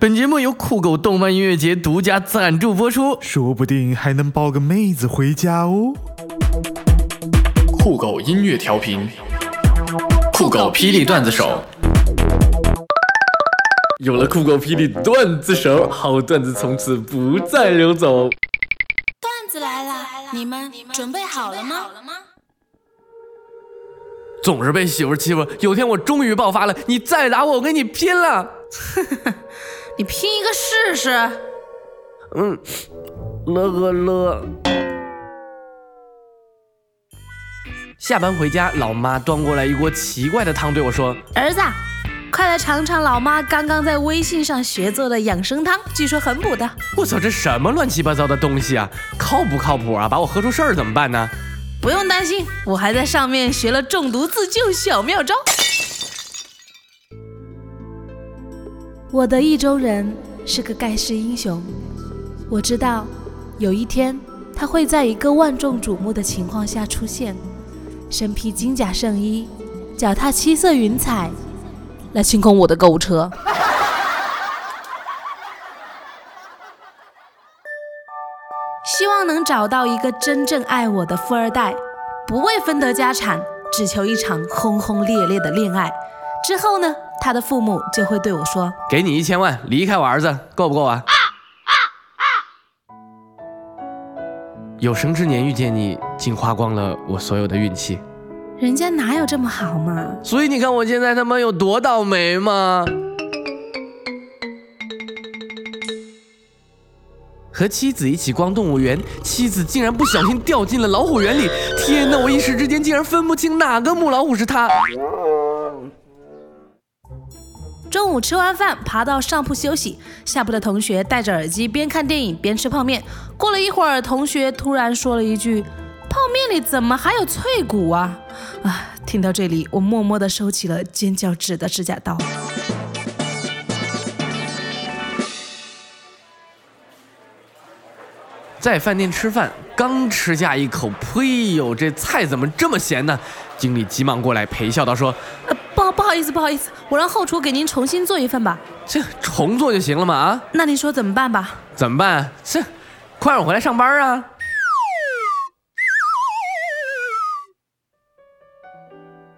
[0.00, 5.92] 本节目由酷狗动漫音乐节独家赞助播出，说不定还能抱个妹子回家哦。
[7.66, 9.06] 酷狗音乐调频，
[10.32, 11.62] 酷狗霹雳段子手。
[14.02, 18.30] 有了酷狗霹雳段子手，好段子从此不再流走。
[18.30, 21.88] 段子来了，你们准备好了吗？
[24.42, 28.50] 总是被媳妇欺负，有天我终于爆发了，你再打我，我跟你拼了！
[29.98, 31.10] 你拼一个试试。
[32.36, 32.58] 嗯，
[33.46, 34.44] 乐呵乐。
[37.98, 41.60] 下班回家，老妈端过来一锅奇怪的汤，对我说：“儿子，
[42.32, 48.88] 快来尝尝老妈刚刚在微信上学做的养生汤，据说很补的。”我操，这什么乱七八糟的东西啊？
[49.18, 50.08] 靠不靠谱啊？
[50.08, 51.28] 把我喝出事儿怎么办呢？
[51.82, 55.34] 不用担心，我还在上面学了中毒自救小妙招。
[59.12, 61.60] 我的意中人是个盖世英雄，
[62.48, 63.04] 我知道
[63.58, 64.16] 有一天
[64.54, 67.34] 他会在一个万众瞩目的情况下出现，
[68.08, 69.48] 身披金甲圣衣，
[69.98, 71.28] 脚踏七色云彩，
[72.12, 73.28] 来清空我的购物车。
[78.96, 81.74] 希望能找到一个真正爱我的富二代，
[82.28, 85.90] 不为分得家产，只求一场轰轰烈烈的恋爱。
[86.46, 86.94] 之后呢？
[87.20, 91.04] 他的父母就会对我说：“给你一千万，离开我儿子，够不够啊？”
[94.78, 97.98] 有生之年遇见你，竟花光了我所有的运气。
[98.58, 100.06] 人家哪有这么好嘛？
[100.22, 102.84] 所以你看我现在他妈有多倒霉吗？
[107.52, 111.50] 和妻子一起逛动物园，妻子竟然不小心掉进了老虎园里。
[111.76, 112.16] 天哪！
[112.16, 114.66] 我一时之间竟然分不清哪个母老虎是他。
[117.90, 119.98] 中午吃完饭，爬到上铺休息。
[120.24, 123.02] 下铺的同学戴着耳机，边看电影边吃泡面。
[123.36, 125.60] 过了一会儿，同学突然说了一句
[126.08, 128.16] ：“泡面里怎么还有脆骨啊？”
[128.62, 128.86] 啊！
[129.04, 132.16] 听到这里，我默默地收起了尖叫指的指甲刀。
[138.60, 143.18] 在饭店吃饭，刚吃下一口，呸呦，这菜怎么这么咸呢？
[143.58, 145.12] 经理急忙过来陪笑道：“说，
[146.10, 148.58] 好意思，不好意思，我让后厨给您重新做一份吧。
[148.84, 150.12] 这重做就行了嘛？
[150.12, 150.42] 啊？
[150.50, 151.54] 那您说怎么办吧？
[151.76, 152.28] 怎么办？
[152.42, 152.60] 这，
[153.20, 154.24] 快让我回来上班啊！”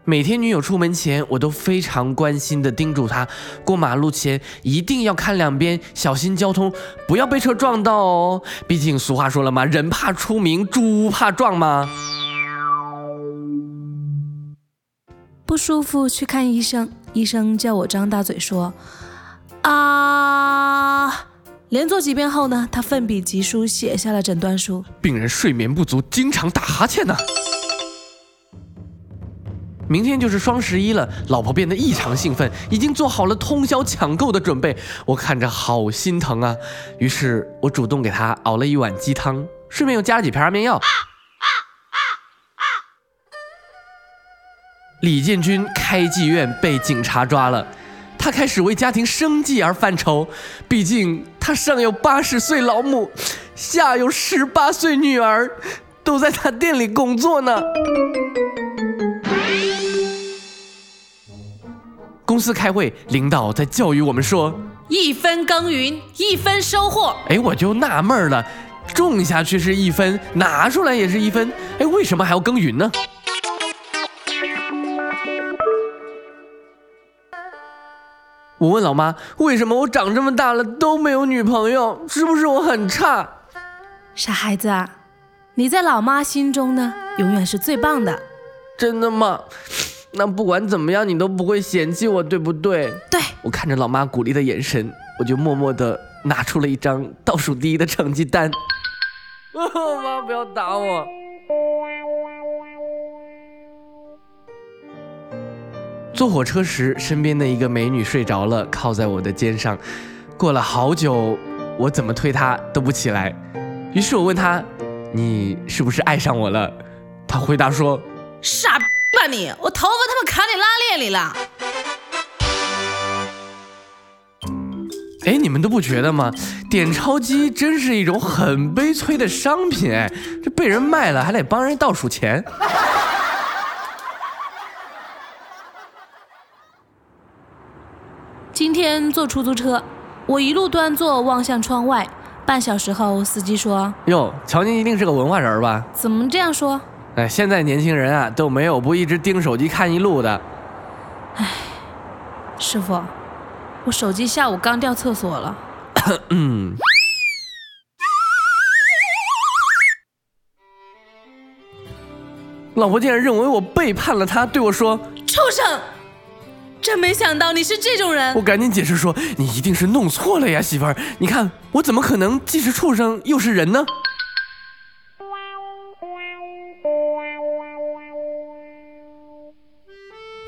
[0.05, 3.29] 每天女友出门前，我都非常关心的叮嘱她，
[3.67, 6.73] 过马路前一定要看两边，小心交通，
[7.07, 8.43] 不要被车撞到哦。
[8.67, 11.87] 毕竟俗话说了嘛，人怕出名，猪怕壮嘛。
[15.45, 18.73] 不舒服去看医生，医生叫我张大嘴说，
[19.63, 21.27] 啊，
[21.69, 27.15] 连做几遍后呢，他奋笔疾书写下了诊断书，病人睡眠不足，经常打哈欠呢。
[29.89, 34.75] 明天就是双十一了，老婆变得异常兴奋，已经做好了通宵抢购的准备。
[35.05, 36.57] 我看着好心疼啊，
[36.99, 40.81] 于是我主动给她熬了一碗鸡汤，顺便又加了几片安眠药。
[45.03, 47.67] 李建军开妓院被警察抓了，
[48.17, 50.25] 他开始为家庭生计而犯愁，
[50.69, 53.11] 毕竟他上有八十岁老母，
[53.57, 55.51] 下有十八岁女儿，
[56.05, 57.61] 都在他店里工作呢。
[62.25, 68.47] 公司开会，领导在教育我们说：“一分耕耘一分收获。”哎，我就纳闷了，
[68.95, 72.89] 种下去是一分，拿出来也是一分，哎，为什么还要耕耘呢？
[78.63, 82.01] 我问老妈：“为什么我长这么大了都没有女朋友？
[82.09, 83.29] 是不是我很差？”
[84.15, 84.89] 傻孩子啊，
[85.57, 88.23] 你在老妈心中呢，永远是最棒的。
[88.79, 89.41] 真的吗？
[90.13, 92.93] 那不管怎么样，你都不会嫌弃我，对不对？
[93.11, 98.49] 对，我看着老妈鼓励的眼神，我就默默的拿出了一张倒数第一的成绩单。
[99.53, 101.05] 妈，不要打我！
[106.15, 109.77] 坐火车时，身边的一个美女睡着了，靠在我的肩上。
[110.37, 111.39] 过了好久，
[111.79, 113.35] 我怎么推她都不起来。
[113.95, 114.63] 于是我问她
[115.13, 116.71] ：“你是不是爱上我了？”
[117.27, 118.01] 她回答说
[118.43, 118.87] ：“傻吧。”
[119.31, 121.33] 你，我头发他妈卡你拉链里了！
[125.25, 126.29] 哎，你们都不觉得吗？
[126.69, 130.11] 点钞机真是一种很悲催的商品，哎，
[130.43, 132.45] 这被人卖了还得帮人倒数钱。
[138.53, 139.83] 今天坐出租车，
[140.27, 142.07] 我一路端坐望向窗外。
[142.45, 146.79] 半小时后，司机说哟，乔您一定是个文化人吧？：“怎么这样说？
[147.15, 150.41] 哎，现在年轻人啊都没有不一直盯手机看一路的。
[151.37, 151.47] 哎
[152.59, 153.01] 师傅，
[153.85, 155.57] 我手机下午刚掉厕所了。
[156.29, 156.77] 嗯，
[162.75, 165.81] 老婆竟然认为我背叛了她，对我说。”畜生！
[166.83, 168.43] 真没想到你是这种人我。
[168.43, 170.97] 赶紧解释说：“你一定是弄错了呀，媳妇儿！
[171.19, 173.87] 你看我怎么可能既是畜生又是人呢？”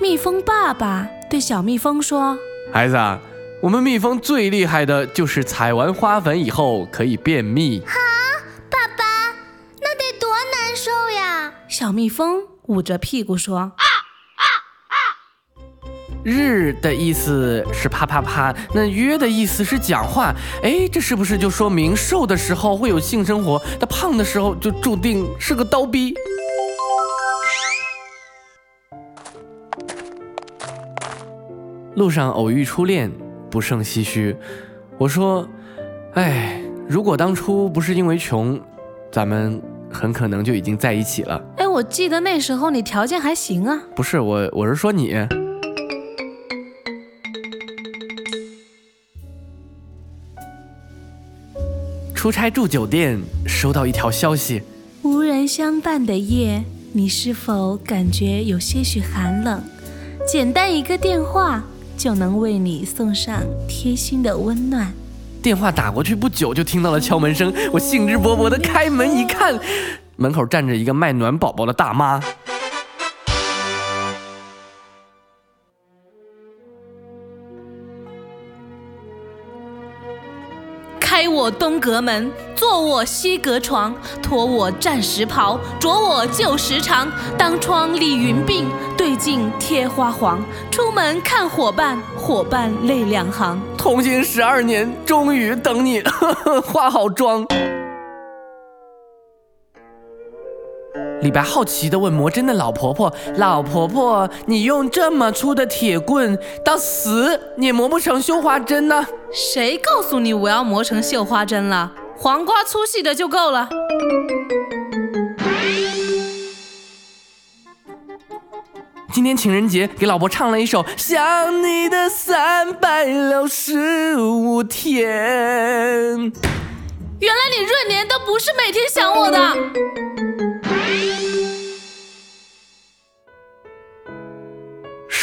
[0.02, 2.36] 蜜蜂爸爸对小蜜蜂说
[2.72, 3.18] 孩子啊，
[3.62, 7.80] 我们蜜蜂最厉害的就是采完花粉以后可以便秘。
[8.68, 9.04] 爸爸，
[9.80, 13.72] 那得多难受呀！：“小蜜蜂捂着屁股说，
[16.24, 20.34] 日的意思是啪啪啪，那约的意思是讲话。
[20.62, 26.14] 哎，这是不是就说明瘦的时候会有性生活，那胖的时候就注定是个刀逼？
[31.94, 33.12] 路上偶遇初恋，
[33.50, 34.34] 不胜唏嘘。
[34.98, 35.46] 我说，
[36.14, 38.58] 哎，如果当初不是因为穷，
[39.12, 39.62] 咱们
[39.92, 41.40] 很可能就已经在一起了。
[41.58, 43.78] 哎，我记得那时候你条件还行啊。
[43.94, 45.14] 不是我，我是说你。
[52.24, 54.62] 出差住酒店，收到一条消息，
[55.02, 59.62] 无人相伴的夜，你是否感觉有些许寒冷？
[60.26, 61.62] 简单一个电话
[61.98, 64.90] 就能为你送上贴心的温暖。
[65.42, 69.60] 电话打过去不久就听到了敲门声，我兴致勃勃地开门一看，
[70.16, 72.18] 门口站着一个卖暖宝宝的大妈。
[81.24, 87.06] 开我东阁门，坐我西阁床，脱我战时袍，着我旧时裳。
[87.38, 90.38] 当窗理云鬓，对镜贴花黄。
[90.70, 93.58] 出门看伙伴，伙伴泪两行。
[93.78, 96.02] 同行十二年，终于等你
[96.62, 97.46] 化好妆。
[101.22, 111.92] 李白好奇地问魔怔的老婆婆：“老婆婆，你用这么粗的铁棍，到死你也磨不成绣花针呢、谁告诉你我要磨成绣花针了？
[112.16, 113.68] 黄瓜粗细的就够了。
[119.12, 125.08] 今天情人节，给老婆唱了一首《想你的三百六十五天》。
[127.20, 129.38] 原来你闰年都不是每天想我的。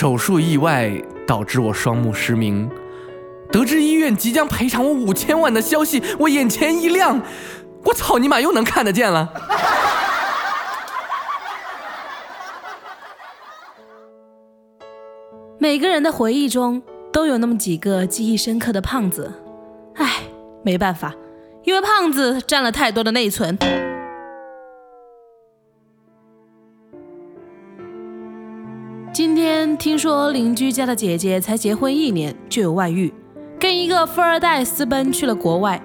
[0.01, 0.91] 手术意外
[1.27, 2.67] 导致我双目失明，
[3.51, 7.21] 得知医院即将赔偿我五千万的消息，我眼前一亮，
[7.83, 9.31] 我操你妈，又能看得见了。
[15.59, 16.81] 每个人的回忆中
[17.13, 19.31] 都有那么几个记忆深刻的胖子，
[19.97, 20.23] 唉，
[20.63, 21.13] 没办法，
[21.63, 23.55] 因为胖子占了太多的内存。
[30.01, 33.13] 说邻居家的姐姐才结婚一年就有外遇，
[33.59, 35.79] 跟一个富二代私奔去了国外，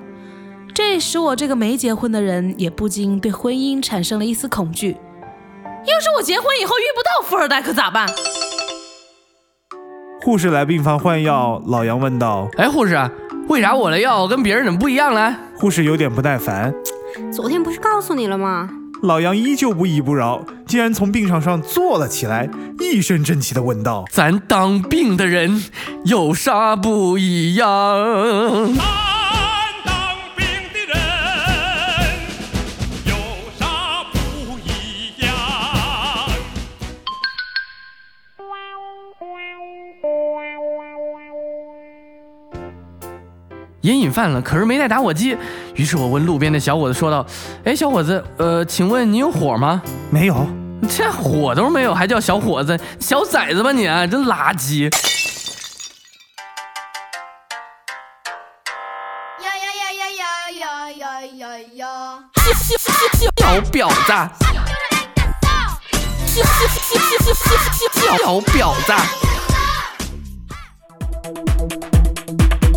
[0.73, 4.97] 这使我这个没结婚的人也不禁对婚姻产生了一丝恐惧。
[5.85, 8.09] 要是我结婚以后遇不到富二代，可咋办？
[10.23, 12.49] 护士来病房换药，老杨问道。
[12.57, 12.99] 哎，护士，
[13.51, 15.37] 为啥我的药跟别人怎么不一样呢？
[15.59, 16.75] 护士有点不耐烦，
[17.31, 18.71] 昨天不是告诉你了吗？
[19.03, 22.49] 老杨依旧不依不饶，竟然从病床上坐了起来，
[22.81, 25.65] 一身正气地问道咱当兵的人
[26.05, 28.77] 有啥不一样？
[43.87, 45.37] 烟瘾犯了，可是没带打火机。
[45.77, 47.25] 于是我问路边的小伙子说道
[47.63, 50.45] ：“哎，小伙子，呃，请问你有火吗？”：“没有。
[50.89, 52.77] 这火都没有，还叫小伙子？
[52.99, 54.91] 小崽子吧你、啊，真垃圾！
[59.41, 60.11] 呀呀呀呀
[60.51, 61.87] 呀呀呀呀呀！
[63.37, 64.13] 小婊子！
[67.95, 68.93] 小婊子！